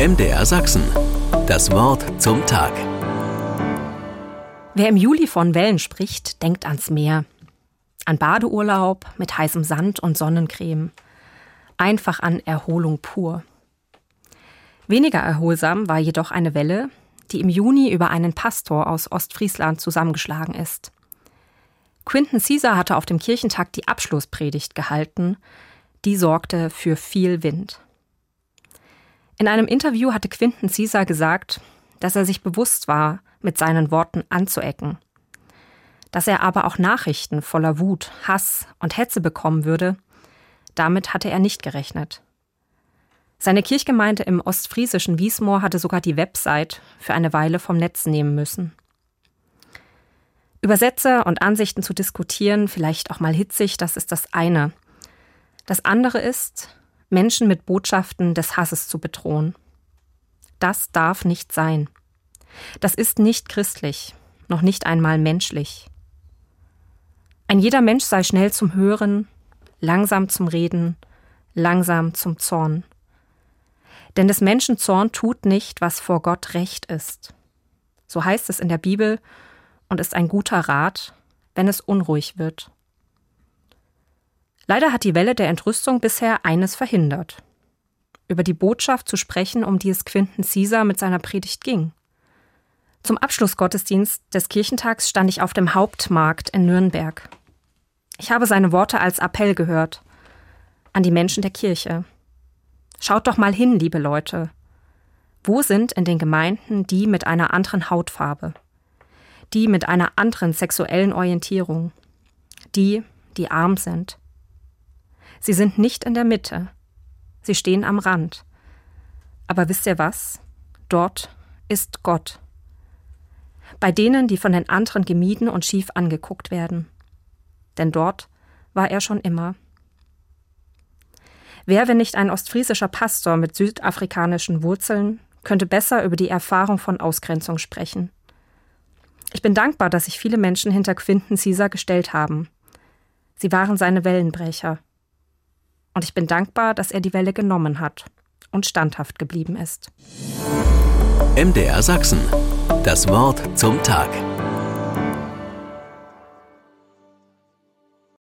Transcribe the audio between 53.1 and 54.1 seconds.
auch mal hitzig, das